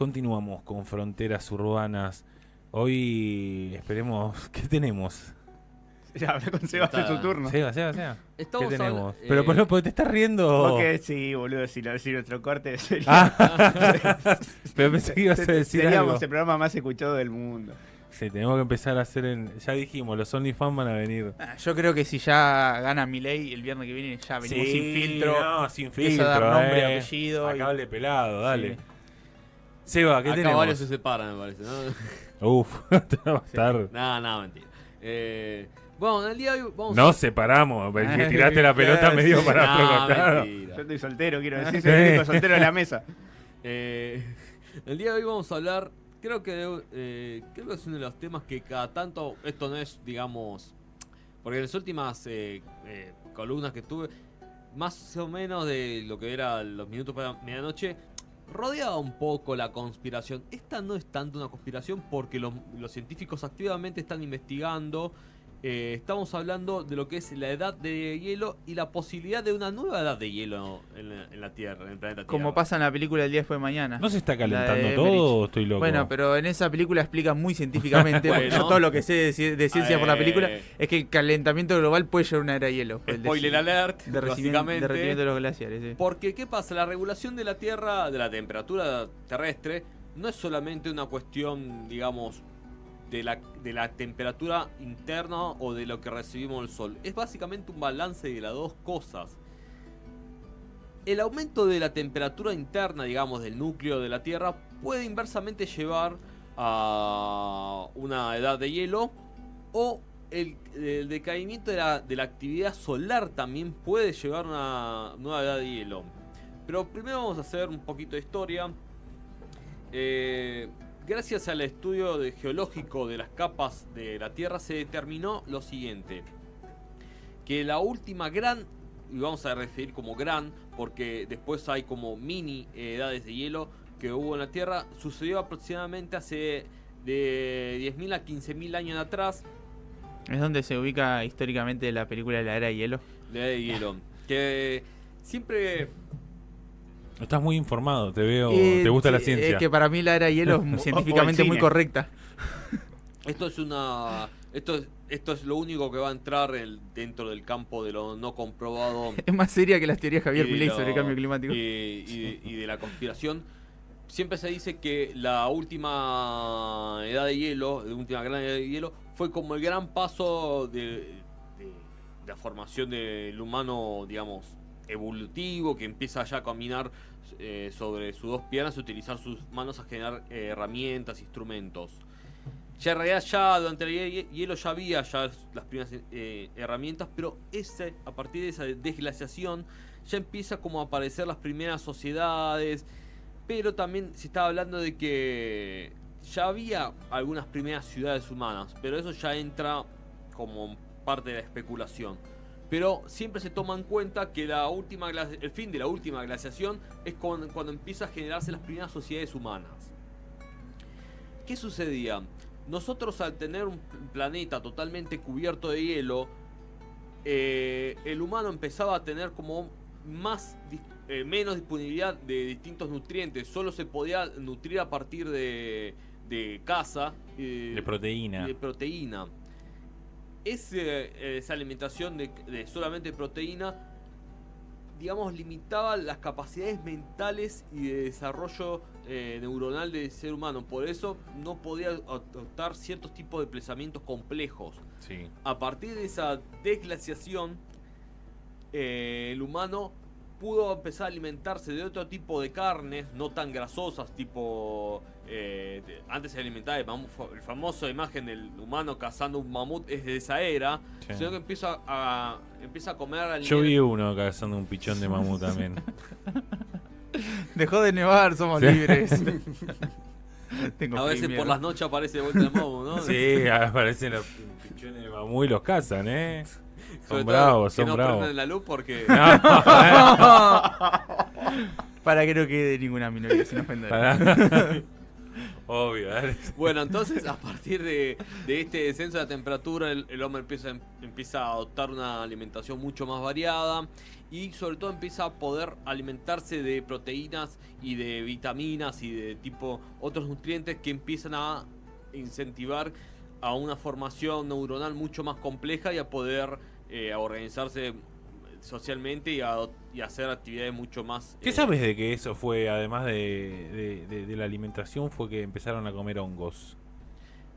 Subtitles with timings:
[0.00, 2.24] continuamos con fronteras urbanas.
[2.70, 5.34] Hoy esperemos, ¿qué tenemos?
[6.14, 7.50] Ya hablé con Seba, es su turno.
[7.50, 8.16] Seba, Seba, Seba.
[8.38, 9.14] ¿Qué tenemos?
[9.28, 10.70] Pero eh, por porque te estás riendo.
[10.70, 14.38] Porque sí, boludo, si, lo, si nuestro corte sería, Ah,
[14.74, 16.22] pero pensé que ibas a decir seríamos algo.
[16.22, 17.74] el programa más escuchado del mundo.
[18.08, 19.56] Sí, tenemos que empezar a hacer en...
[19.58, 21.34] Ya dijimos, los OnlyFans van a venir.
[21.38, 24.66] Ah, Yo creo que si ya gana mi ley el viernes que viene, ya venimos
[24.66, 25.40] Sí, sin filtro.
[25.44, 26.26] No, sin empieza filtro.
[26.26, 26.98] a dar nombre, eh.
[26.98, 27.46] apellido.
[27.48, 28.70] A y- cable pelado, dale.
[28.76, 28.80] Sí.
[29.90, 30.56] Seba, ¿qué Acá tenemos?
[30.56, 31.64] varios se separan, me parece.
[31.64, 32.48] ¿no?
[32.48, 33.88] Uf, te va a estar...
[33.90, 34.66] No, no, mentira.
[35.02, 35.68] Eh,
[35.98, 39.44] bueno, en el día de hoy vamos Nos separamos, porque tiraste la pelota medio sí.
[39.44, 40.44] para No, otro costado.
[40.44, 40.76] mentira.
[40.76, 43.02] Yo estoy soltero, quiero decir, soy el único soltero de la mesa.
[43.64, 44.24] Eh,
[44.86, 45.90] el día de hoy vamos a hablar,
[46.22, 49.76] creo que eh, creo que es uno de los temas que cada tanto, esto no
[49.76, 50.72] es, digamos,
[51.42, 54.08] porque en las últimas eh, eh, columnas que tuve,
[54.76, 57.96] más o menos de lo que era los minutos para medianoche,
[58.52, 60.42] rodeaba un poco la conspiración.
[60.50, 65.12] Esta no es tanto una conspiración porque los, los científicos activamente están investigando.
[65.62, 69.52] Eh, estamos hablando de lo que es la edad de hielo y la posibilidad de
[69.52, 72.26] una nueva edad de hielo en la, en la Tierra, en el planeta Tierra.
[72.28, 73.98] Como pasa en la película El día después de mañana.
[73.98, 75.80] ¿No se está calentando de todo o estoy loco?
[75.80, 78.56] Bueno, pero en esa película explica muy científicamente, porque Bueno.
[78.62, 80.96] yo todo lo que sé de, ci- de ciencia por la película Eh, es que
[80.96, 83.02] el calentamiento global puede llevar a una era de hielo.
[83.06, 84.80] El Spoiler des- alert, derretimiento, básicamente.
[84.80, 85.82] derretimiento de los glaciares.
[85.82, 85.94] sí.
[85.98, 86.74] Porque, ¿qué pasa?
[86.74, 89.84] La regulación de la Tierra, de la temperatura terrestre,
[90.16, 92.42] no es solamente una cuestión, digamos,
[93.10, 96.98] de la, de la temperatura interna o de lo que recibimos del Sol.
[97.02, 99.36] Es básicamente un balance de las dos cosas.
[101.06, 106.18] El aumento de la temperatura interna, digamos, del núcleo de la Tierra puede inversamente llevar
[106.56, 109.10] a una edad de hielo
[109.72, 110.00] o
[110.30, 110.56] el,
[111.08, 115.70] decaimiento de la, de la actividad solar también puede llevar a una nueva edad de
[115.70, 116.04] hielo.
[116.66, 118.70] Pero primero vamos a hacer un poquito de historia.
[119.92, 120.68] Eh,
[121.10, 126.22] gracias al estudio de- geológico de las capas de la Tierra se determinó lo siguiente.
[127.44, 128.64] Que la última gran,
[129.12, 133.68] y vamos a referir como gran, porque después hay como mini edades de hielo
[133.98, 136.64] que hubo en la Tierra, sucedió aproximadamente hace
[137.04, 139.42] de 10.000 a 15.000 años atrás.
[140.30, 143.00] Es donde se ubica históricamente la película de la era de hielo.
[143.32, 143.96] La edad de hielo.
[144.28, 144.84] Que
[145.22, 145.88] siempre
[147.20, 148.50] Estás muy informado, te veo.
[148.52, 149.48] Eh, ¿Te gusta la sí, ciencia?
[149.50, 152.08] Es que para mí la era de hielo es científicamente muy correcta.
[153.26, 154.28] Esto es una.
[154.52, 157.92] Esto es, esto es lo único que va a entrar el- dentro del campo de
[157.92, 159.12] lo no comprobado.
[159.26, 161.52] Es más seria que las teorías de Javier Milei sobre el cambio climático.
[161.52, 163.42] Y, y de, y de la conspiración.
[164.08, 168.92] Siempre se dice que la última edad de hielo, la última gran edad de hielo,
[169.14, 171.20] fue como el gran paso de,
[171.58, 171.72] de
[172.26, 174.46] la formación del humano, digamos,
[174.88, 176.90] evolutivo, que empieza ya a caminar
[177.40, 181.90] eh, sobre sus dos piernas y utilizar sus manos a generar eh, herramientas, instrumentos.
[182.78, 187.08] Ya en realidad ya durante el hie- hielo ya había ya las primeras eh, herramientas,
[187.14, 189.66] pero ese, a partir de esa desglaciación
[190.06, 192.86] ya empieza como a aparecer las primeras sociedades,
[193.46, 195.92] pero también se estaba hablando de que
[196.32, 199.82] ya había algunas primeras ciudades humanas, pero eso ya entra
[200.34, 202.16] como parte de la especulación.
[202.70, 206.22] Pero siempre se toma en cuenta que la última glaci- el fin de la última
[206.24, 209.90] glaciación es con- cuando empieza a generarse las primeras sociedades humanas.
[211.46, 212.22] ¿Qué sucedía?
[212.68, 213.80] Nosotros al tener un
[214.12, 216.28] planeta totalmente cubierto de hielo,
[217.24, 219.68] eh, el humano empezaba a tener como
[220.06, 220.56] más
[221.08, 223.48] eh, menos disponibilidad de distintos nutrientes.
[223.48, 225.94] Solo se podía nutrir a partir de,
[226.28, 227.12] de caza.
[227.36, 228.46] eh, De proteína.
[228.46, 229.26] de proteína.
[230.44, 233.74] Ese, esa alimentación de, de solamente proteína,
[234.98, 240.64] digamos, limitaba las capacidades mentales y de desarrollo eh, neuronal del ser humano.
[240.66, 244.76] Por eso no podía adoptar ciertos tipos de pensamientos complejos.
[245.00, 245.28] Sí.
[245.42, 247.56] A partir de esa desglaciación,
[248.72, 249.92] eh, el humano
[250.40, 255.02] pudo empezar a alimentarse de otro tipo de carnes, no tan grasosas, tipo...
[255.26, 256.82] eh, antes se alimentaba
[257.16, 261.14] fa- el famoso imagen del humano cazando un mamut es de esa era, Sí.
[261.14, 265.08] sino que empieza a, empieza a comer Yo alimentos- vi uno cazando un pichón de
[265.08, 265.74] mamut también.
[267.54, 268.66] Dejó de nevar, somos Sí.
[268.66, 269.10] libres.
[270.78, 272.98] Tengo A veces por las noches aparece de vuelta el mamut, ¿no?
[273.02, 274.26] sí, aparecen los
[274.62, 276.44] pichones de mamut y los cazan, ¿eh?
[277.10, 278.34] Sobre Son bravos, que son no bravos.
[278.34, 279.04] la luz porque...
[279.08, 279.14] No,
[282.04, 283.90] Para que no quede ninguna minoría sin ofender.
[283.90, 284.82] pará.
[285.66, 286.36] Obvio, dale.
[286.56, 288.16] Bueno, entonces a partir de,
[288.46, 290.70] de este descenso de la temperatura, el, el hombre empieza,
[291.02, 293.86] empieza a adoptar una alimentación mucho más variada
[294.32, 299.80] y sobre todo empieza a poder alimentarse de proteínas y de vitaminas y de tipo
[300.00, 301.64] otros nutrientes que empiezan a
[302.12, 302.92] incentivar
[303.40, 306.58] a una formación neuronal mucho más compleja y a poder
[306.90, 307.94] eh, a organizarse
[308.60, 309.56] socialmente y a,
[309.94, 311.38] y hacer actividades mucho más...
[311.40, 315.28] ¿Qué eh, sabes de que eso fue, además de, de- de- de la alimentación, fue
[315.28, 316.76] que empezaron a comer hongos?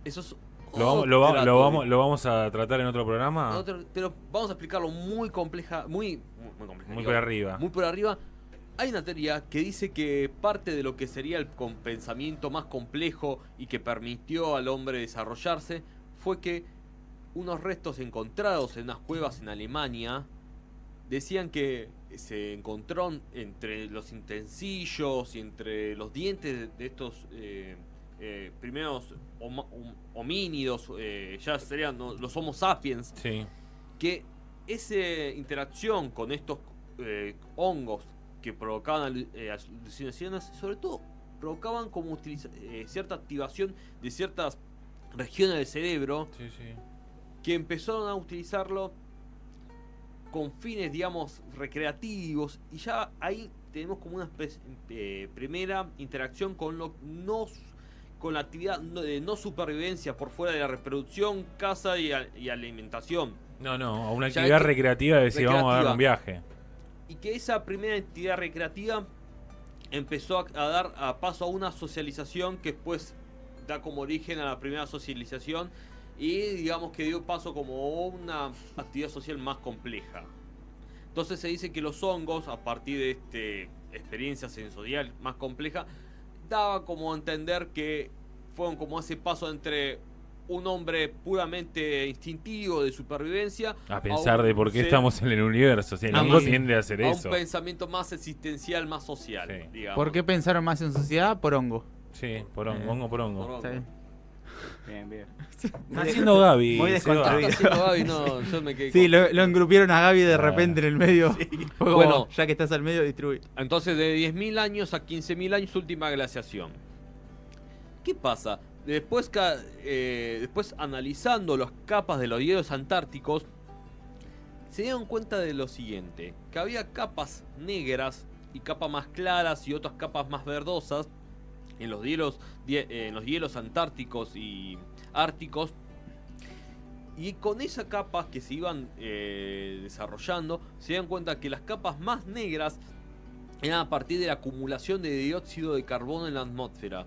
[0.05, 0.35] Eso es
[0.77, 1.89] ¿Lo vamos, lo, va- lo vamos, teoría.
[1.89, 3.55] lo vamos a tratar en otro programa?
[3.57, 6.19] Otro- pero vamos a explicarlo muy compleja, muy,
[6.57, 6.93] muy compleja.
[6.93, 7.57] Muy por arriba.
[7.59, 8.17] Muy por arriba.
[8.77, 13.39] Hay una teoría que dice que parte de lo que sería el pensamiento más complejo
[13.59, 15.83] y que permitió al hombre desarrollarse
[16.17, 16.65] fue que
[17.35, 20.25] unos restos encontrados en unas cuevas en Alemania
[21.09, 27.75] decían que se encontró entre los intensillos y entre los dientes de, estos eh,
[28.19, 29.65] eh, primeros hom-
[30.13, 33.45] homínidos, eh, ya serían los Homo sapiens, Sí.
[33.99, 34.23] que
[34.67, 34.95] esa
[35.35, 36.59] interacción con estos
[36.99, 38.07] eh, hongos
[38.41, 41.01] que provocaban eh, alucinaciones, sobre todo
[41.39, 42.15] provocaban como
[42.85, 44.57] cierta activación de ciertas
[45.17, 46.63] regiones del cerebro Sí, sí.
[47.43, 48.93] Que empezaron a utilizarlo
[50.31, 54.29] con fines, digamos, recreativos y ya ahí tenemos como una
[54.89, 57.45] eh, primera interacción con lo no
[58.19, 62.47] con la actividad de no supervivencia por fuera de la reproducción, caza y, a- y
[62.49, 63.33] alimentación.
[63.59, 66.41] No, no, a una Ya actividad que- recreativa de decir, vamos a dar un viaje.
[67.09, 69.05] Y que esa primera actividad recreativa
[69.91, 73.13] empezó a, a dar a paso a una socialización que después
[73.67, 75.69] da como origen a la primera socialización
[76.17, 80.23] y digamos que dio paso como una actividad social más compleja.
[81.07, 85.85] Entonces se dice que los hongos, a partir de esta experiencia sensorial más compleja,
[86.49, 88.09] daba como a entender que
[88.55, 89.99] fueron como ese paso entre
[90.47, 95.29] un hombre puramente instintivo de supervivencia A pensar un de por qué ser- estamos en
[95.31, 95.95] el universo.
[95.97, 96.47] Si el hongo sí.
[96.47, 97.29] tiende a hacer a un eso.
[97.29, 99.69] pensamiento más existencial, más social, Sí.
[99.71, 99.95] digamos.
[99.95, 101.39] ¿Por qué pensaron más en sociedad?
[101.39, 101.85] Por hongo.
[102.11, 102.87] Sí, por hongo, Eh.
[102.89, 103.45] hongo por Por hongo.
[103.57, 103.83] hongo.
[104.87, 105.09] Bien.
[105.09, 105.25] Bien.
[105.63, 106.77] Está haciendo Gaby.
[106.77, 107.37] Muy Seba.
[107.37, 107.49] ¿Qué desconstruido.
[107.49, 108.03] está haciendo Gaby?
[108.03, 110.37] No, yo me quedé Sí, con- lo, lo engrupieron a Gaby de Ah.
[110.37, 111.37] repente en el medio.
[111.77, 112.27] Como, Bueno.
[112.35, 113.41] ya que estás al medio, distribuye.
[113.57, 116.71] Entonces, de 10.000 años a 15.000 años, última glaciación.
[118.03, 118.59] ¿Qué pasa?
[118.85, 119.31] Después,
[119.83, 123.45] eh, después analizando las capas de los hielos antárticos,
[124.69, 129.73] se dieron cuenta de lo siguiente, que había capas negras y capas más claras y
[129.73, 131.07] otras capas más verdosas
[131.83, 134.77] en los hielos, eh, en los hielos antárticos y
[135.13, 135.73] árticos.
[137.15, 141.99] Y con esas capas que se iban eh, desarrollando, se dieron cuenta que las capas
[141.99, 142.79] más negras
[143.61, 147.05] eran a partir de la acumulación de dióxido de carbono en la atmósfera.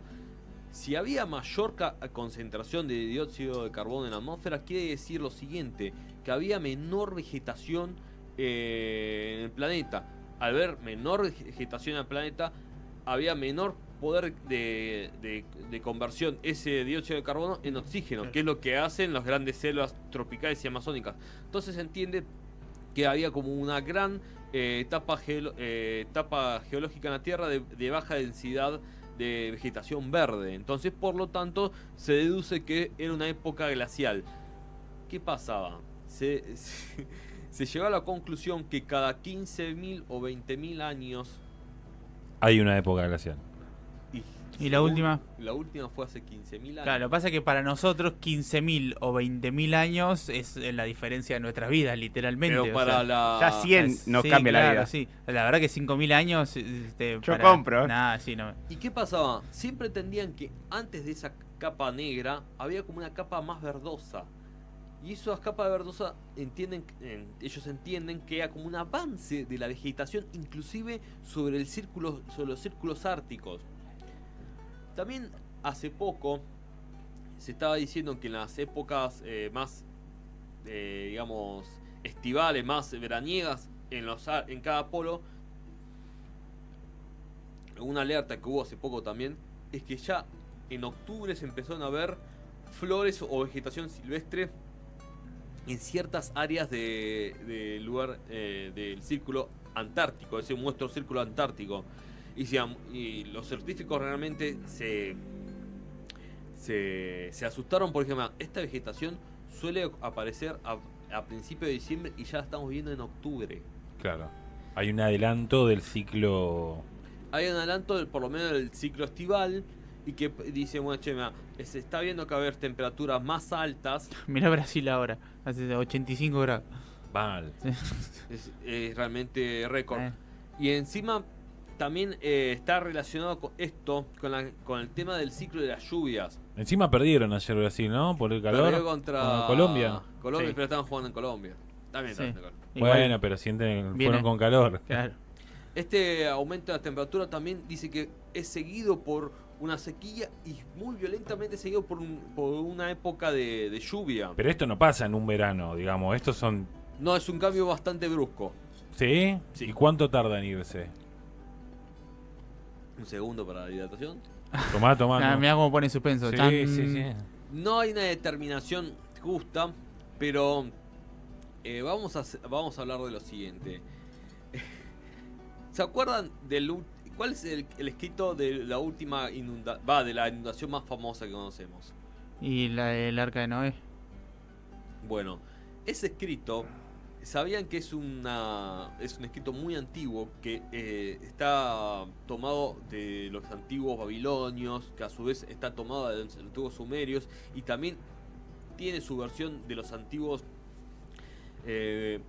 [0.70, 1.75] Si había mayor
[2.12, 7.14] concentración de dióxido de carbono en la atmósfera, quiere decir lo siguiente, que había menor
[7.14, 7.96] vegetación
[8.38, 10.06] eh, en el planeta.
[10.38, 12.52] Al ver menor vegetación en el planeta,
[13.06, 18.44] había menor poder de, de- de conversión ese dióxido de carbono en oxígeno, que es
[18.44, 21.14] lo que hacen las grandes selvas tropicales y amazónicas.
[21.44, 22.25] Entonces se entiende
[22.94, 24.20] que había como una gran
[24.52, 28.81] eh, etapa, geolo- eh, etapa geológica en la Tierra de, de baja densidad
[29.19, 30.54] de vegetación verde.
[30.54, 34.25] Entonces, por lo tanto, se deduce que era una época glacial.
[35.08, 35.81] ¿Qué pasaba?
[36.06, 37.06] Se, se,
[37.50, 41.40] se llegó a la conclusión que cada 15.000 o 20.000 años...
[42.41, 43.36] Hay una época glacial.
[44.58, 45.20] ¿Y la última?
[45.39, 46.82] La última fue hace 15.000 años.
[46.84, 50.84] Claro, lo que pasa es que para nosotros 15.000 o 20.000 años es eh, la
[50.84, 52.56] diferencia de nuestras vidas, literalmente.
[52.60, 53.39] Pero o para sea, la...
[53.41, 54.86] Ya 100 es- nos sí, cambia la vida.
[54.86, 56.56] Sí, la verdad que 5.000 años...
[56.56, 57.86] este, Yo para- compro.
[57.86, 58.55] Nah, sí, no.
[58.69, 59.43] ¿Y qué pasaba?
[59.51, 64.25] Siempre entendían que antes de esa capa negra había como una capa más verdosa.
[65.05, 69.69] Y esas capas verdosas entienden, en- ellos entienden que era como un avance de la
[69.69, 73.60] vegetación, inclusive sobre el círculo, sobre los círculos árticos.
[74.96, 75.31] También
[75.62, 76.41] hace poco
[77.38, 79.84] se estaba diciendo que en las épocas eh, más,
[80.65, 81.67] eh, digamos,
[82.03, 85.20] estivales, más veraniegas, en, los, en cada polo,
[87.79, 89.36] una alerta que hubo hace poco también,
[89.70, 90.24] es que ya
[90.70, 92.17] en octubre se empezaron a ver
[92.72, 94.48] flores o vegetación silvestre
[95.67, 101.84] en ciertas áreas de- del lugar eh, del círculo antártico, ese nuestro círculo antártico.
[102.36, 102.44] Y,
[102.93, 105.16] y los científicos realmente se,
[106.56, 109.19] se, se asustaron porque esta vegetación
[109.60, 110.78] suele aparecer a,
[111.12, 113.62] a principios de diciembre y ya la estamos viendo en octubre.
[114.00, 114.28] Claro.
[114.74, 116.82] Hay un adelanto del ciclo.
[117.32, 119.64] Hay un adelanto del- por lo menos del ciclo estival
[120.05, 123.52] y que dice, bueno, che, mira, se está viendo que va a haber temperaturas más
[123.52, 126.64] altas, Mirá Brasil ahora, hace 85 grados.
[127.12, 127.52] Mal.
[128.28, 130.00] es, es realmente récord.
[130.00, 130.12] Eh.
[130.60, 131.24] Y encima
[131.77, 135.83] también eh, está relacionado con esto, con, la- con el tema del ciclo de las
[135.91, 136.41] lluvias.
[136.56, 138.17] Encima perdieron ayer Brasil, ¿no?
[138.17, 138.71] Por el calor.
[138.71, 140.03] Perdió contra Con Colombia.
[140.21, 140.55] Colombia, Sí.
[140.55, 141.55] pero estaban jugando en Colombia.
[141.93, 142.23] También Sí.
[142.23, 142.67] estaban en Colombia.
[142.75, 144.13] Igual, Bueno, pero sienten, Viene.
[144.13, 144.81] fueron con calor.
[144.87, 145.13] Claro.
[145.75, 150.97] Este aumento de la temperatura también dice que es seguido por una sequía y muy
[150.97, 154.31] violentamente seguido por, un- por una época de, de lluvia.
[154.37, 156.15] Pero esto no pasa en un verano, digamos.
[156.17, 156.67] Estos son.
[156.99, 158.53] No, es un cambio bastante brusco.
[158.93, 159.39] ¿Sí?
[159.53, 159.67] Sí.
[159.67, 160.89] ¿Y cuánto tarda en irse?
[162.98, 164.20] Un segundo para la hidratación.
[164.72, 165.20] Tomá, tomá.
[165.20, 165.41] Nah, no.
[165.41, 166.31] mirá cómo pone suspenso.
[166.31, 166.50] Sí, Chan.
[166.50, 167.05] sí, sí.
[167.53, 169.72] No hay una determinación justa,
[170.19, 170.67] pero
[171.65, 173.81] eh, vamos, a, vamos a hablar de lo siguiente.
[175.72, 176.74] ¿Se acuerdan del
[177.17, 181.26] cuál es el, el escrito de la última inunda va de la inundación más famosa
[181.26, 181.93] que conocemos?
[182.41, 183.74] Y la del arca de Noé.
[185.08, 185.38] Bueno,
[185.86, 186.67] ese escrito,
[187.27, 193.45] ¿sabían que es, una, es un escrito muy antiguo que eh, está tomado de los
[193.51, 197.97] antiguos babilonios, que a su vez está tomado de los antiguos sumerios y también
[198.77, 200.45] tiene su versión de los antiguos...
[201.67, 202.21] eh,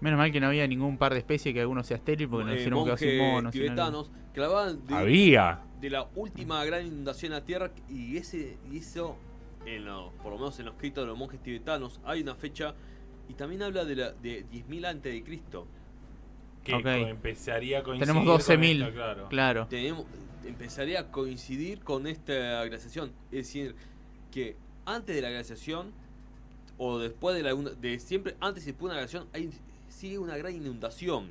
[0.00, 2.54] Menos mal que no había ningún par de especies que alguno sea estéril porque nos
[2.54, 3.52] eh, hicieron monjes monos.
[3.52, 5.60] tibetanos que hablaban de, Había.
[5.80, 9.16] de la última gran inundación la Tierra y ese y eso
[9.66, 12.74] en lo- por lo menos en los escritos de los monjes tibetanos hay una fecha
[13.28, 15.66] y también habla de la de 10.000 antes de Cristo.
[16.64, 16.82] Que Ok.
[16.82, 18.82] co- empezaría a coincidir Tenemos con 12.000.
[18.82, 19.28] esto, claro.
[19.28, 19.66] Claro.
[19.68, 20.06] Tenemos
[20.44, 23.76] empezaría a coincidir con esta glaciación, es decir,
[24.32, 25.92] que antes de la glaciación
[26.78, 29.50] o después de la de siempre antes y después de una glaciación hay
[29.88, 31.30] sigue una gran inundación.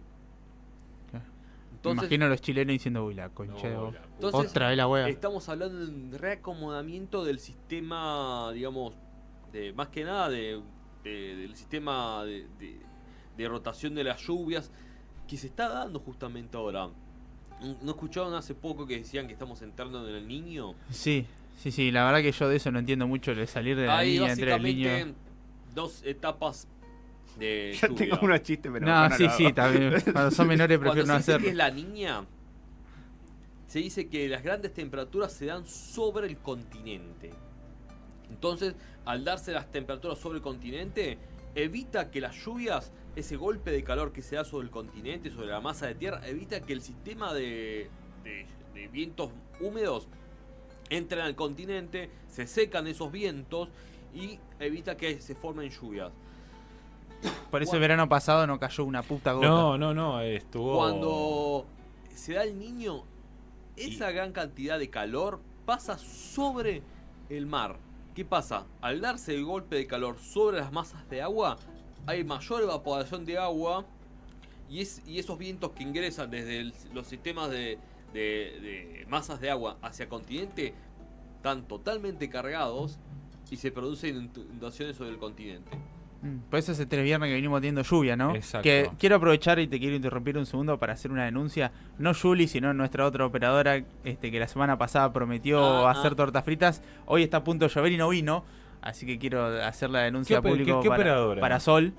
[1.73, 3.93] Entonces, imagino a los chilenos diciendo, uy, la concha de No, vos".
[3.95, 4.13] la puta.
[4.27, 5.09] Entonces, Otra vez la wea.
[5.09, 8.93] Estamos hablando de un reacomodamiento del sistema, digamos,
[9.51, 10.61] de más que nada de,
[11.03, 12.79] de- del sistema de, de-
[13.37, 14.71] de rotación de las lluvias
[15.27, 16.89] que se está dando justamente ahora.
[17.81, 20.73] ¿No escucharon hace poco que decían que estamos entrando en el niño?
[20.89, 21.25] Sí,
[21.57, 21.91] sí, sí.
[21.91, 23.35] La verdad que yo de eso no entiendo mucho.
[23.35, 25.15] De salir de la Hay línea entre el niño.
[25.75, 26.67] dos etapas
[27.37, 27.97] de Yo lluvia.
[28.09, 29.93] tengo unos chistes, pero No, no sí, sí, también.
[30.11, 31.49] Cuando son menores Cuando prefiero no se dice que hacerlo.
[31.49, 32.25] es la niña,
[33.67, 37.31] se dice que las grandes temperaturas se dan sobre el continente.
[38.31, 41.17] Entonces, al darse las temperaturas sobre el continente,
[41.53, 45.47] evita que las lluvias, ese golpe de calor que se da sobre el continente, sobre
[45.47, 47.89] la masa de tierra, evita que el sistema de,
[48.23, 50.07] de- de vientos húmedos
[50.89, 53.67] entren al continente, se secan esos vientos
[54.13, 56.11] y evita que se formen lluvias.
[57.51, 59.47] Por eso el verano pasado no cayó una puta gota.
[59.47, 60.21] No, no, no.
[60.21, 60.77] Estuvo.
[60.77, 61.65] Cuando
[62.15, 63.03] se da el niño,
[63.75, 66.81] esa gran cantidad de calor pasa sobre
[67.29, 67.77] el mar.
[68.21, 68.67] ¿Qué pasa?
[68.81, 71.57] Al darse el golpe de calor sobre las masas de agua,
[72.05, 73.83] hay mayor evaporación de agua
[74.69, 77.79] y, es, y esos vientos que ingresan desde los sistemas de,
[78.13, 80.75] de- de masas de agua hacia el continente
[81.37, 82.99] están totalmente cargados
[83.49, 85.71] y se producen inundaciones sobre el continente.
[86.21, 88.35] Mm, Por eso hace tres viernes que venimos teniendo lluvia, ¿no?
[88.35, 88.63] Exacto.
[88.63, 91.71] Que quiero aprovechar y te quiero interrumpir un segundo para hacer una denuncia.
[91.97, 96.15] No Julie, sino nuestra otra operadora este, que la semana pasada prometió Ah, hacer ah.
[96.15, 96.83] tortas fritas.
[97.07, 98.43] Hoy está a punto de llover y no vino.
[98.81, 101.41] Así que quiero hacer la denuncia ¿Qué ope- pública qué- qué para, operadora?
[101.41, 101.93] para Sol.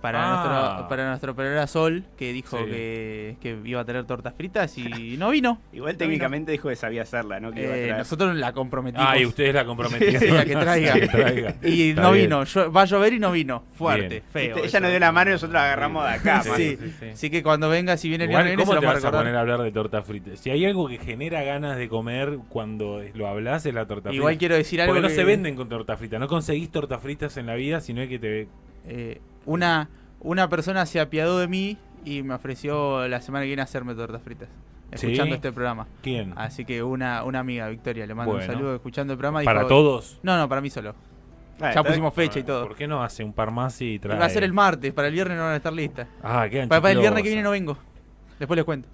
[0.00, 0.30] Para, Ah.
[0.74, 2.64] nuestra, para nuestra operadora Sol, que dijo Sí.
[2.70, 4.84] que, que iba a tener tortas fritas y
[5.18, 5.60] no vino.
[5.74, 7.52] Igual No técnicamente dijo que sabía hacerla, ¿no?
[7.52, 9.06] Que iba a Eh, nosotros la comprometimos.
[9.06, 10.20] Ah, y ustedes la comprometieron.
[10.20, 10.92] Sí, la que traiga.
[11.00, 11.54] Que traiga.
[11.62, 12.24] Y Está no bien.
[12.26, 12.44] vino.
[12.44, 13.64] Yo- va a llover y no vino.
[13.72, 14.22] Fuerte, Bien.
[14.54, 14.64] feo.
[14.64, 16.50] Ella nos dio la mano y nosotros la agarramos de acá, Sí.
[16.56, 16.76] Sí.
[16.80, 17.06] sí, sí.
[17.12, 19.04] Así que cuando venga, si viene el Igual, viernes ¿cómo se te lo a vas
[19.04, 20.34] a poner a hablar de torta frita?
[20.36, 24.30] Si hay algo que genera ganas de comer cuando lo hablas es la torta Igual
[24.32, 24.38] frita.
[24.38, 26.18] quiero decir algo Porque no que- se venden con torta frita.
[26.18, 28.48] No conseguís torta fritas en la vida, sino que te...
[28.86, 29.88] Eh, una,
[30.20, 34.22] una persona se apiadó de mí y me ofreció la semana que viene hacerme tortas
[34.22, 34.48] fritas.
[34.94, 35.06] ¿Sí?
[35.06, 35.86] Escuchando este programa.
[36.02, 36.32] ¿Quién?
[36.36, 38.46] Así que una, una amiga, Victoria, le mando Bueno.
[38.46, 39.42] un saludo escuchando el programa.
[39.44, 40.18] ¿Para dijo- todos?
[40.22, 40.94] No, no, para mí solo.
[41.60, 42.66] Ah, ya pusimos fecha y todo.
[42.66, 44.18] ¿Por qué no hace un par más y trae?
[44.18, 46.08] Va a ser el martes, para el viernes no van a estar listas.
[46.22, 47.76] Ah, quedan Para, para el viernes que viene no vengo.
[48.38, 48.88] Después les cuento.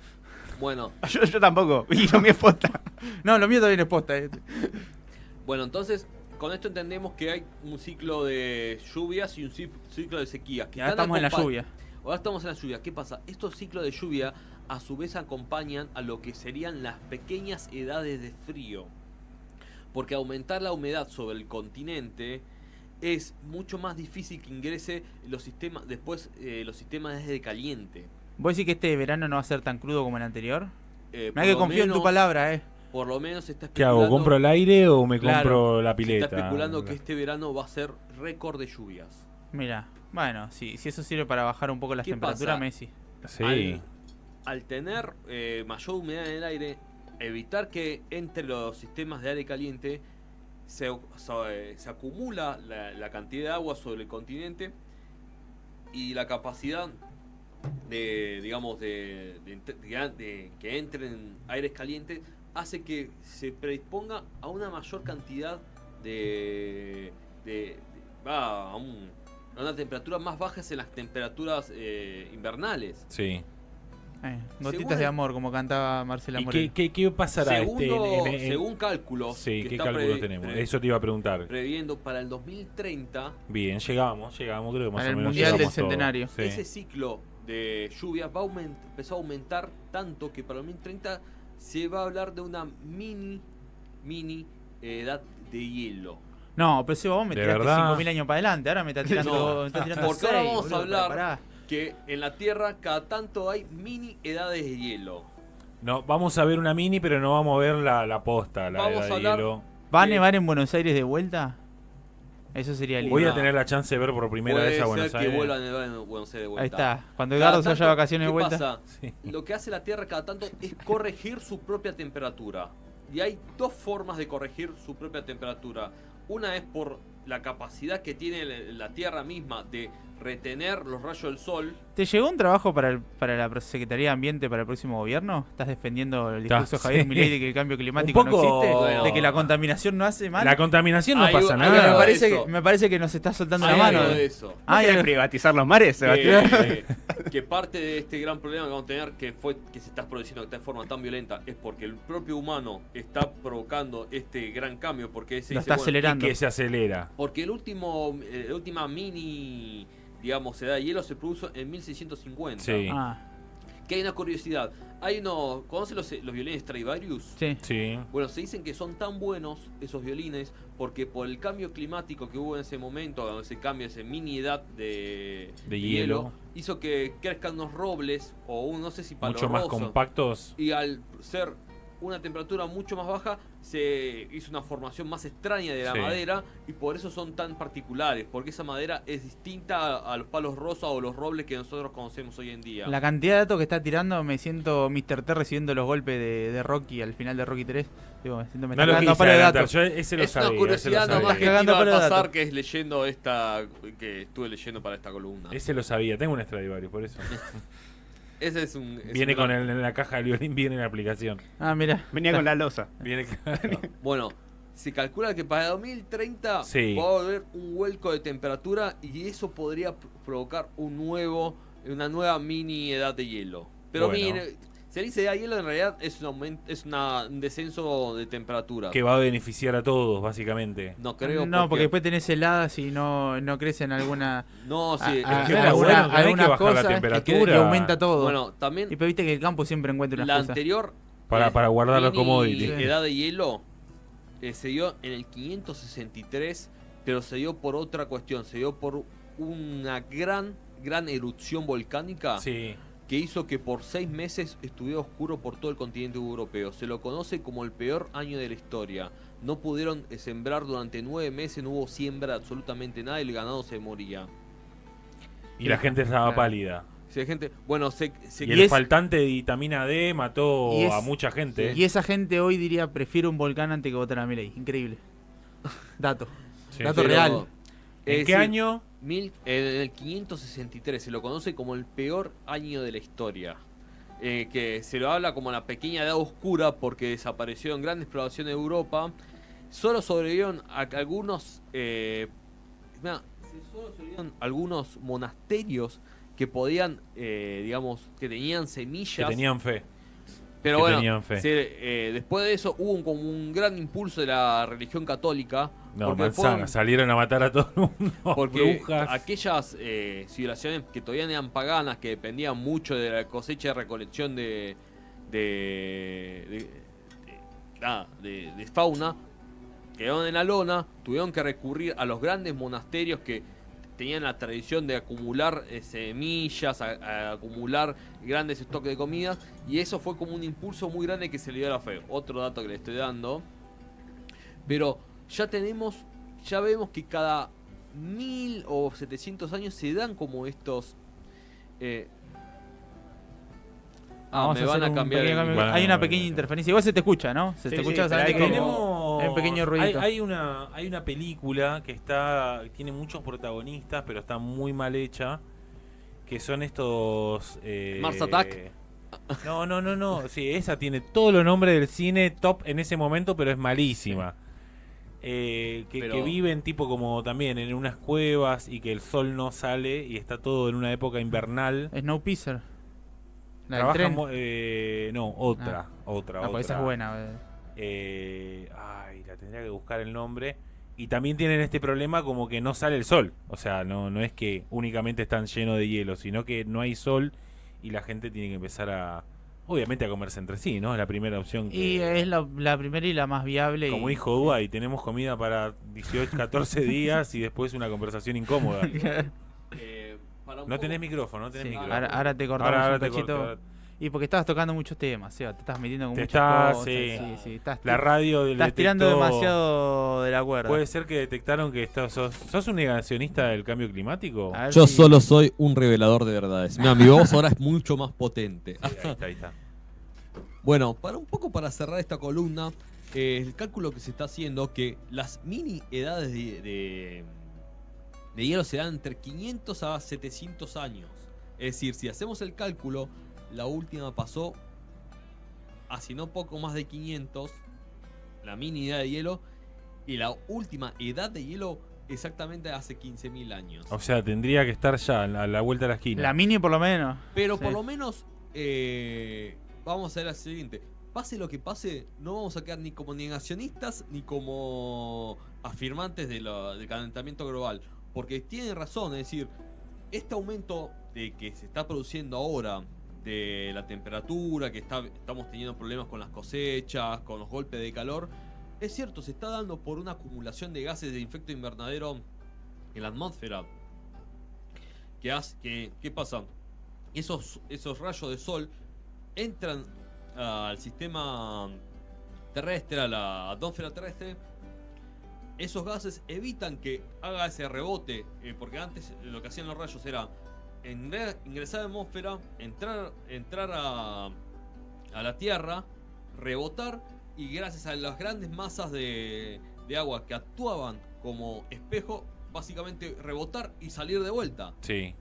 [0.59, 1.87] Bueno, Yo, yo tampoco.
[1.91, 2.59] Y no mi esposa.
[3.25, 4.17] No, lo mío también es posta.
[4.17, 4.31] eh.
[5.47, 6.07] Bueno, entonces,
[6.39, 10.69] con esto entendemos que hay un ciclo de lluvias y un ci- ciclo de sequías.
[10.69, 11.65] Que están estamos en la lluvia.
[12.05, 12.83] Ahora estamos en la lluvia.
[12.83, 13.21] ¿Qué pasa?
[13.27, 14.35] Estos ciclos de lluvia
[14.69, 18.87] a su vez acompañan a lo que serían las pequeñas edades de frío.
[19.93, 22.43] Porque aumentar la humedad sobre el continente
[23.01, 28.07] es mucho más difícil que ingrese los sistemas después eh, los sistemas de caliente.
[28.39, 30.69] ¿Vos decís que este verano no va a ser tan crudo como el anterior?
[31.13, 32.63] Eh, Mira que confío en tu palabra, eh.
[32.97, 34.09] Por lo menos se está ¿Qué hago?
[34.09, 35.51] ¿Compro el aire o me Claro.
[35.51, 36.25] compro la se pileta?
[36.25, 39.23] está especulando que este verano va a ser récord de lluvias.
[39.53, 42.59] Mira, bueno, si, si eso sirve para bajar un poco las ¿Qué temperaturas, pasa?
[42.59, 42.89] Messi.
[43.27, 43.45] Sí.
[43.45, 43.83] Al,
[44.47, 46.79] al tener eh, mayor humedad en el aire,
[47.21, 50.01] evitar que entre los sistemas de aire caliente
[50.65, 54.73] se, se- se acumula la, la cantidad de agua sobre el continente
[55.93, 56.89] y la capacidad
[57.91, 62.21] de, digamos, de, de ent- de- de que entren aires calientes
[62.57, 65.61] hace que se predisponga a una mayor cantidad
[66.03, 67.13] de,
[67.45, 67.77] de-
[68.25, 69.11] a, un-
[69.57, 73.05] a una temperatura más bajas en las temperaturas eh, invernales.
[73.09, 73.43] Sí.
[74.25, 76.73] Eh, gotitas Según de amor, como cantaba Marcela ¿Y Moreno.
[76.75, 80.21] qué, qué, qué pasará Segundo- este, en- en- en- según cálculos, Sí, que ¿qué cálculos
[80.21, 80.47] tenemos?
[80.55, 81.47] Eso te iba a preguntar.
[81.47, 85.59] previendo para el 2030, Bien, llegamos, llegamos, creo que más Para o el menos Mundial
[85.59, 85.69] del.
[85.71, 86.29] Centenario.
[86.29, 86.43] Sí.
[86.43, 91.21] ese ciclo de lluvias va a aument- empezó a aumentar tanto que para el 2030
[91.59, 93.41] se va a hablar de una mini,
[94.05, 94.47] mini
[94.83, 95.21] edad
[95.51, 96.19] de hielo.
[96.57, 97.97] No, pero si vos me ¿De tiraste verdad?
[97.99, 100.73] 5.000 años para adelante, ahora me estás tirando, No, me estás tirando porque ahora vamos
[100.73, 101.39] a hablar-.
[101.69, 105.23] Que en la Tierra cada tanto hay mini edades de hielo.
[105.83, 108.79] No, vamos a ver una mini, pero no vamos a ver la, la posta, la
[108.79, 109.63] Vamos edad a de hablar- hielo.
[109.95, 110.11] ¿Va a Sí.
[110.11, 111.57] nevar en Buenos Aires de vuelta?
[112.57, 113.15] Eso sería lindo.
[113.15, 115.19] Voy a tener la chance de ver por primera Puede vez a ser Buenos que
[115.19, 115.37] Aires.
[115.37, 116.63] vuelvan a nevar en Buenos Aires de vuelta.
[116.63, 117.05] Ahí está.
[117.17, 118.51] Cuando Cada Edgardo se vaya tanto, de vacaciones de ¿qué vuelta.
[118.59, 118.81] pasa?
[119.01, 119.15] Sí.
[119.31, 122.71] Lo que hace la Tierra cada tanto es corregir su propia temperatura.
[123.13, 125.91] Y hay dos formas de corregir su propia temperatura.
[126.29, 129.91] Una es por la capacidad que tiene la- la Tierra misma de
[130.21, 131.75] retener los rayos del sol.
[131.95, 135.47] ¿Te llegó un trabajo para, el- para la Secretaría de Ambiente para el próximo gobierno?
[135.51, 137.09] ¿Estás defendiendo el discurso de Javier sí.
[137.09, 138.75] Milei de que el cambio climático poco- no existe?
[138.79, 139.05] Bueno.
[139.05, 140.45] ¿De que la contaminación no hace mal?
[140.45, 141.91] La contaminación no Hay- pasa hay nada.
[141.93, 144.09] me, parece que, me parece que nos está soltando Hay la mano.
[144.09, 144.49] de eso.
[144.49, 146.49] ¿No Ah, privatizar los mares, Sebastián?
[146.51, 146.85] Que,
[147.31, 150.07] que parte de este gran problema que vamos a tener, que fue que se está
[150.09, 154.77] produciendo de esta forma tan violenta, es porque el propio humano está provocando este gran
[154.79, 155.11] cambio.
[155.11, 156.27] Porque se Lo dice, está bueno, acelerando.
[156.27, 157.11] que se acelera.
[157.17, 159.87] Porque el último, eh, la última mini,
[160.23, 162.63] digamos, edad de hielo se produjo en 1650.
[162.63, 162.89] Sí.
[162.93, 163.33] Ah,
[163.89, 164.73] Que hay una curiosidad.
[165.01, 167.23] Hay uno, ¿conocen los, los violines Stradivarius?
[167.39, 167.57] sí.
[167.63, 167.99] Sí.
[168.13, 172.39] Bueno, se dicen que son tan buenos esos violines porque por el cambio climático que
[172.39, 176.33] hubo en ese momento, ese cambio, esa mini edad de, De hielo.
[176.55, 180.55] hizo que crezcan unos robles o un, no sé si palo Mucho más compactos.
[180.59, 181.55] Y al ser
[182.01, 185.99] una temperatura mucho más baja, se hizo una formación más extraña de la Sí.
[186.01, 190.27] madera y por eso son tan particulares, porque esa madera es distinta a, a los
[190.29, 192.87] palos rosas o los robles que nosotros conocemos hoy en día.
[192.87, 195.23] La cantidad de datos que está tirando, me siento Mr.
[195.23, 197.87] T recibiendo los golpes de, de Rocky al final de Rocky 3.
[198.25, 199.73] Digo, me siento, me No está cagando a quise palo de datos.
[199.73, 200.49] yo ese lo es sabía.
[200.49, 201.21] una ese lo curiosidad sabía.
[201.21, 202.29] nomás que a pasar datos.
[202.31, 203.67] que es leyendo esta
[203.99, 205.51] que estuve leyendo para esta columna.
[205.53, 206.19] Ese lo sabía.
[206.19, 207.19] Tengo un Stradivarius, por eso.
[208.41, 210.81] Ese es un es Viene un con el, en la caja del violín, viene en
[210.81, 211.41] la aplicación.
[211.59, 212.05] Ah, mira.
[212.13, 212.89] Venía con la losa.
[213.01, 213.27] Viene
[214.03, 214.29] Bueno,
[214.75, 216.95] se calcula que para 2030 Sí.
[216.95, 219.95] va a haber un vuelco de temperatura y eso podría
[220.25, 223.69] provocar un nuevo, una nueva mini edad de hielo.
[223.93, 224.25] Pero Bueno.
[224.35, 224.57] mire,
[225.03, 228.91] dice edad de hielo en realidad es un aumento, es una- un descenso de temperatura.
[228.91, 230.95] que va a beneficiar a todos, básicamente.
[230.99, 235.43] No creo no, porque después tenés heladas y no, no crecen alguna, no, sí, a-
[235.43, 237.53] es que que- era alguna- hay que algunas bajar la cosas temperatura.
[237.53, 238.23] que aumenta todo.
[238.25, 240.53] bueno, también y pero viste que el campo siempre encuentra una la excusa.
[240.53, 240.95] anterior
[241.29, 242.71] Para, eh, para guardar los commodities.
[242.71, 243.63] Edad de hielo
[244.43, 246.71] eh, se dio en el 563,
[247.05, 249.03] pero se dio por otra cuestión, se dio por
[249.39, 252.75] una gran, gran erupción volcánica Sí.
[253.09, 256.73] Que hizo que por seis meses estuviera oscuro por todo el continente europeo.
[256.73, 259.11] Se lo conoce como el peor año de la historia.
[259.43, 263.63] No pudieron sembrar durante nueve meses, no hubo siembra de absolutamente nada y el ganado
[263.63, 264.27] se moría.
[265.59, 266.37] Y la gente estaba Claro.
[266.37, 266.85] pálida.
[267.09, 270.73] Si hay gente, bueno, se, se- Y Y el es- faltante de vitamina D mató
[270.73, 271.73] es- a mucha gente.
[271.75, 274.53] Y esa gente hoy diría, prefiero un volcán antes que votar a Milei.
[274.57, 274.99] Increíble.
[275.99, 276.27] Dato.
[276.71, 276.83] Sí.
[276.83, 277.47] dato real.
[278.05, 278.83] ¿En qué año?
[279.03, 283.57] Mil, en el 563 se lo conoce como el peor año de la historia.
[284.23, 288.59] Eh, que se lo habla como la pequeña edad oscura porque desaparecieron grandes poblaciones de
[288.61, 289.13] Europa.
[289.71, 291.61] Solo sobrevivieron a algunos.
[291.75, 292.29] Eh,
[293.03, 293.23] mirá,
[293.73, 296.01] solo sobrevivieron algunos monasterios
[296.35, 299.29] que podían, eh, digamos, que tenían Que semillas.
[299.29, 299.83] tenían fe.
[300.71, 301.41] Pero bueno, tenían fe.
[301.41, 305.71] se- eh, después de eso hubo un, como un gran impulso de la religión católica.
[305.97, 306.51] No, porque manzana.
[306.51, 308.15] fueron- Salieron a matar a todo el mundo.
[308.37, 309.09] porque Brujas.
[309.11, 314.37] aquellas eh, civilizaciones que todavía eran paganas, que dependían mucho de la cosecha y recolección
[314.37, 314.77] de
[315.31, 316.67] de, de,
[318.23, 319.17] de- de fauna,
[319.97, 323.43] quedaron en la lona, tuvieron que recurrir a los grandes monasterios que
[323.97, 326.95] tenían la tradición de acumular eh, semillas, a-
[327.31, 329.37] a acumular grandes stocks de comida,
[329.69, 332.01] y eso fue como un impulso muy grande que se le dio a la fe.
[332.09, 333.43] Otro dato que le estoy dando.
[334.69, 335.97] Pero ya tenemos,
[336.45, 337.51] ya vemos que cada
[337.95, 340.95] mil o 700 años se dan como estos...
[341.81, 342.09] eh,
[344.33, 345.55] ah, Vamos me a van a cambiar pequeño el- cambio.
[345.55, 346.71] Bueno, Hay una pequeña interferencia.
[346.71, 347.55] Igual se te escucha, ¿no?
[347.57, 348.55] Se Sí, te sí, escucha solamente hay como-
[349.21, 350.01] Hay un pequeño hay, ruidito.
[350.01, 355.41] hay una, hay una película que está tiene muchos protagonistas, pero está muy mal hecha.
[356.27, 357.59] Que son estos.
[357.63, 358.73] Eh, Mars Attack.
[359.45, 360.27] No, no, no, no.
[360.29, 364.35] Sí, esa tiene todos los nombres del cine top en ese momento, pero es malísima.
[365.23, 369.35] Eh, que, Pero- que viven tipo como también en unas cuevas y que el sol
[369.35, 371.91] no sale y está todo en una época invernal.
[371.99, 372.61] Snowpiercer.
[373.69, 376.49] La Trabajan eh, no, otra, otra, Ah, otra.
[376.51, 377.27] pues esa es buena.
[377.77, 378.69] Eh.
[378.77, 380.57] Ay, la tendría que buscar el nombre.
[380.99, 383.35] Y también tienen este problema como que no sale el sol.
[383.49, 386.95] O sea, no, no es que únicamente están llenos de hielo, sino que no hay
[386.95, 387.33] sol
[387.83, 389.23] y la gente tiene que empezar a,
[389.67, 390.93] obviamente, a comerse entre sí, ¿no?
[390.95, 391.69] Es la primera opción.
[391.69, 393.91] Que, Y es la, la primera y la más viable.
[393.91, 394.13] como y...
[394.15, 398.81] dijo Duay, tenemos comida para 18, 14 días y después una conversación incómoda.
[399.73, 401.95] eh, para un No poco- tenés micrófono, no tenés Sí, micrófono.
[401.95, 403.37] ahora, ahora te cortamos Ahora- ahora un te cachito.
[403.37, 403.61] corto.
[403.99, 406.85] Y porque estabas tocando muchos temas, Seba, te estás metiendo con Te muchas estás, cosas.
[406.85, 407.17] sí.
[407.19, 410.69] sí, sí, estás, La radio del estás tirando detectó- demasiado de la cuerda.
[410.69, 414.53] Puede ser que detectaron que estás, sos, sos un negacionista del cambio climático.
[414.71, 416.79] Yo si- solo soy un revelador de verdades.
[416.79, 418.77] Mira, mi voz ahora es mucho más potente.
[418.83, 419.53] Ahí está, ahí está.
[420.63, 422.73] Bueno, para un poco para cerrar esta columna,
[423.15, 427.25] eh, el cálculo que se está haciendo que las mini edades de, de,
[428.35, 431.09] de hielo se dan entre 500 a 700 años.
[431.59, 433.09] Es decir, si hacemos el cálculo,
[433.53, 434.53] la última pasó
[435.89, 437.51] hace no poco más de 500,
[438.45, 439.41] la mini edad de hielo,
[440.07, 441.79] y la última edad de hielo
[442.09, 443.87] exactamente hace 15.000 años.
[443.91, 446.23] O sea, tendría que estar ya a la, a la vuelta de la esquina.
[446.23, 447.17] La mini por lo menos.
[447.35, 447.65] Pero Sí.
[447.65, 450.83] por lo menos, eh, vamos a hacer la siguiente.
[451.13, 456.41] Pase lo que pase, no vamos a quedar ni como negacionistas ni como afirmantes de
[456.41, 457.81] lo- del calentamiento global.
[458.13, 459.49] Porque tienen razón, es decir,
[460.13, 462.85] este aumento de que se está produciendo ahora
[463.27, 468.29] la temperatura, que está, estamos teniendo problemas con las cosechas, con los golpes de calor,
[468.81, 472.21] es cierto, se está dando por una acumulación de gases de efecto invernadero
[472.95, 473.65] en la atmósfera.
[475.21, 476.45] ¿Qué, hace, que, ¿Qué pasa?
[477.15, 478.69] Esos, esos rayos de sol
[479.35, 479.85] entran
[480.37, 481.71] al sistema
[482.53, 484.37] terrestre, a la atmósfera terrestre.
[485.57, 490.05] Esos gases evitan que haga ese rebote, eh, porque antes lo que hacían los rayos
[490.05, 490.29] era
[490.91, 495.85] ingresar a la atmósfera, entrar, entrar a, a la Tierra,
[496.39, 497.03] rebotar
[497.37, 503.73] y gracias a las grandes masas de, de agua que actuaban como espejo, básicamente rebotar
[503.81, 505.15] y salir de vuelta Sí,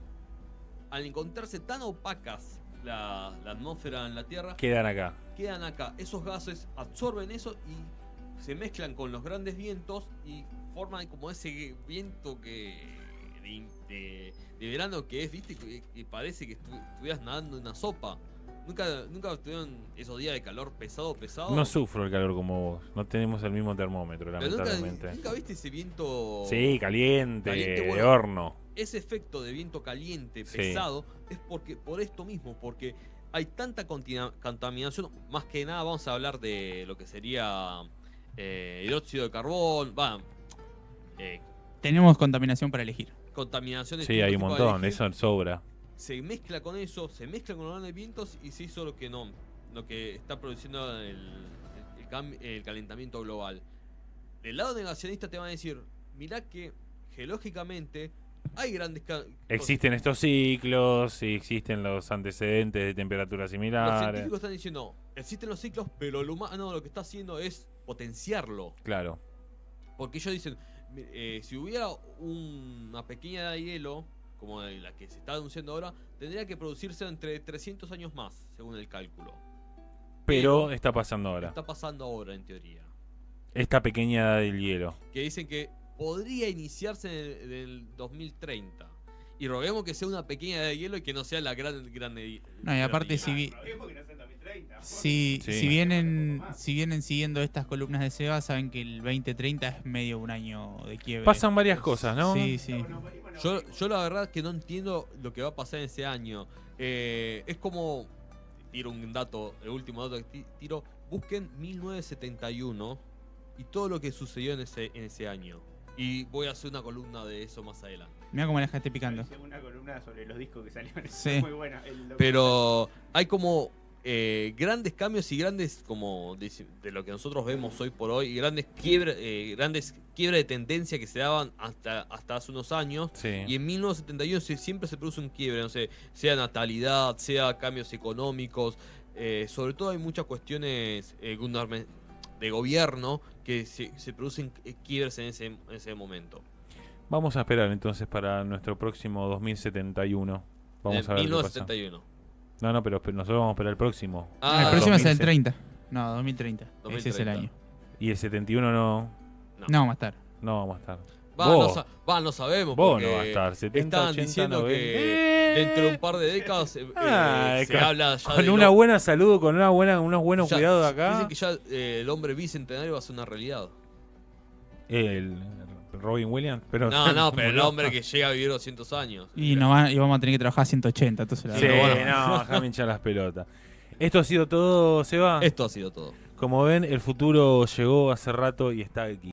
[0.90, 5.14] al encontrarse tan opacas la, la atmósfera en la Tierra, quedan acá.
[5.36, 5.94] quedan acá.
[5.98, 11.74] Esos gases absorben eso y se mezclan con los grandes vientos y forman como ese
[11.88, 13.05] viento que
[13.46, 17.62] de, de- de verano que es, viste, que, que parece que estu- estuvieras nadando en
[17.62, 18.18] una sopa.
[18.66, 21.54] Nunca, nunca tuvieron esos días de calor pesado, pesado.
[21.54, 22.82] No sufro el calor como vos.
[22.96, 25.12] No tenemos el mismo termómetro, Pero lamentablemente.
[25.12, 26.44] nunca viste ese viento.
[26.48, 28.10] Sí, caliente, Caliente, de bueno.
[28.10, 28.56] horno.
[28.74, 30.56] ese efecto de viento caliente, Sí.
[30.58, 32.94] pesado, es porque por esto mismo, porque
[33.32, 37.82] hay tanta contaminación, más que nada vamos a hablar de lo que sería
[38.36, 40.18] eh, dióxido de carbón, va,
[41.18, 41.40] eh,
[41.80, 43.12] Tenemos contaminación para elegir.
[43.36, 45.62] Contaminación de Sí, hay un de montón, eso sobra.
[45.94, 49.08] Se mezcla con eso, se mezcla con los grandes vientos y se hizo lo que
[49.08, 49.30] no,
[49.74, 51.46] lo que está produciendo el,
[52.40, 53.62] el calentamiento global.
[54.42, 55.80] Del lado negacionista te van a decir,
[56.16, 56.72] mirá que
[57.10, 58.10] geológicamente
[58.54, 59.02] hay grandes...
[59.48, 64.00] Existen estos ciclos, y existen los antecedentes de temperaturas Los similares.
[64.00, 68.74] científicos están diciendo, existen los ciclos, pero lo humano lo que está haciendo es potenciarlo.
[68.82, 69.18] Claro.
[69.96, 70.56] Porque ellos dicen,
[70.96, 74.04] eh, si hubiera una pequeña edad de hielo,
[74.38, 78.76] como la que se está anunciando ahora, tendría que producirse entre 300 años más, según
[78.76, 79.34] el cálculo.
[80.24, 81.48] Pero está pasando ahora.
[81.48, 82.82] Está pasando ahora, en teoría.
[83.54, 84.94] Esta pequeña edad del hielo.
[85.12, 88.90] Que dicen que podría iniciarse en el, en el 2030.
[89.38, 91.92] Y roguemos que sea una pequeña edad de hielo y que no sea la gran...
[91.92, 92.20] gran No,
[92.76, 93.24] y aparte, hielo.
[93.24, 94.75] si, vi- Sabemos que no es en 2030.
[94.86, 95.52] Si, Sí.
[95.52, 100.18] si vienen si vienen siguiendo estas columnas de Seba, saben que el 2030 es medio
[100.18, 101.24] un año de quiebre.
[101.24, 102.34] Pasan varias cosas, ¿no?
[102.34, 102.84] Sí, sí.
[103.42, 106.46] Yo, yo la verdad que no entiendo lo que va a pasar en ese año.
[106.78, 108.06] Eh, es como,
[108.70, 112.98] tiro un dato, el último dato que ti- tiro, busquen 1971
[113.58, 115.60] y todo lo que sucedió en ese, en ese año.
[115.96, 118.14] Y voy a hacer una columna de eso más adelante.
[118.32, 119.22] Mira cómo la dejaste picando.
[119.22, 121.04] Hice una columna sobre los discos que salieron.
[121.08, 121.30] Sí.
[121.40, 121.82] Muy buena.
[121.86, 123.70] El- Pero hay como
[124.08, 128.28] eh, grandes cambios y grandes, como de, de lo que nosotros vemos hoy por hoy,
[128.28, 132.70] y grandes quiebres eh, grandes quiebres de tendencia que se daban hasta, hasta hace unos
[132.70, 133.10] años.
[133.14, 133.42] Sí.
[133.48, 137.92] Y en 1971 se- siempre se produce un quiebre, no sé, sea natalidad, sea cambios
[137.92, 138.78] económicos,
[139.16, 141.36] eh, sobre todo hay muchas cuestiones eh,
[142.38, 146.42] de gobierno que se, se producen eh, quiebres en ese, en ese momento.
[147.08, 150.44] Vamos a esperar entonces para nuestro próximo 2071.
[150.82, 151.58] Vamos a ver qué pasa.
[152.60, 152.62] 1971.
[152.62, 154.28] No, no, pero nosotros vamos a esperar el próximo.
[154.40, 155.42] Ah, el próximo es el 2000.
[155.44, 155.54] 30.
[155.90, 156.64] No, 2030.
[156.64, 156.70] Ese
[157.10, 157.32] es el 2030.
[157.32, 157.50] año.
[158.00, 159.10] Y el 71 no,
[159.58, 159.66] No.
[159.68, 160.14] No, va a estar.
[160.40, 160.98] no vamos a estar.
[161.38, 162.76] Va, no, va, no sabemos.
[162.76, 163.56] Vos no vas a estar.
[163.56, 164.78] 70, Estaban 80, diciendo 90.
[164.78, 168.44] que dentro de un par de décadas eh, Ah, eh, se con- habla ya Con
[168.44, 171.10] de una lo- buena salud, con una buena, unos buenos ya- cuidados acá.
[171.12, 173.68] Dicen que ya eh, el hombre bicentenario va a ser una realidad.
[174.88, 175.36] El
[176.06, 176.62] Robin Williams.
[176.70, 179.28] Pero No, no, pero el hombre que llega a vivir 200 años.
[179.36, 181.22] Y, no va- y vamos a tener que trabajar 180.
[181.24, 181.66] Entonces la Sí,
[182.06, 183.46] no, déjame hinchar las pelotas.
[183.98, 185.40] Esto ha sido todo, Seba.
[185.42, 186.12] Esto ha sido todo.
[186.36, 189.18] Como ven, el futuro llegó hace rato y está aquí.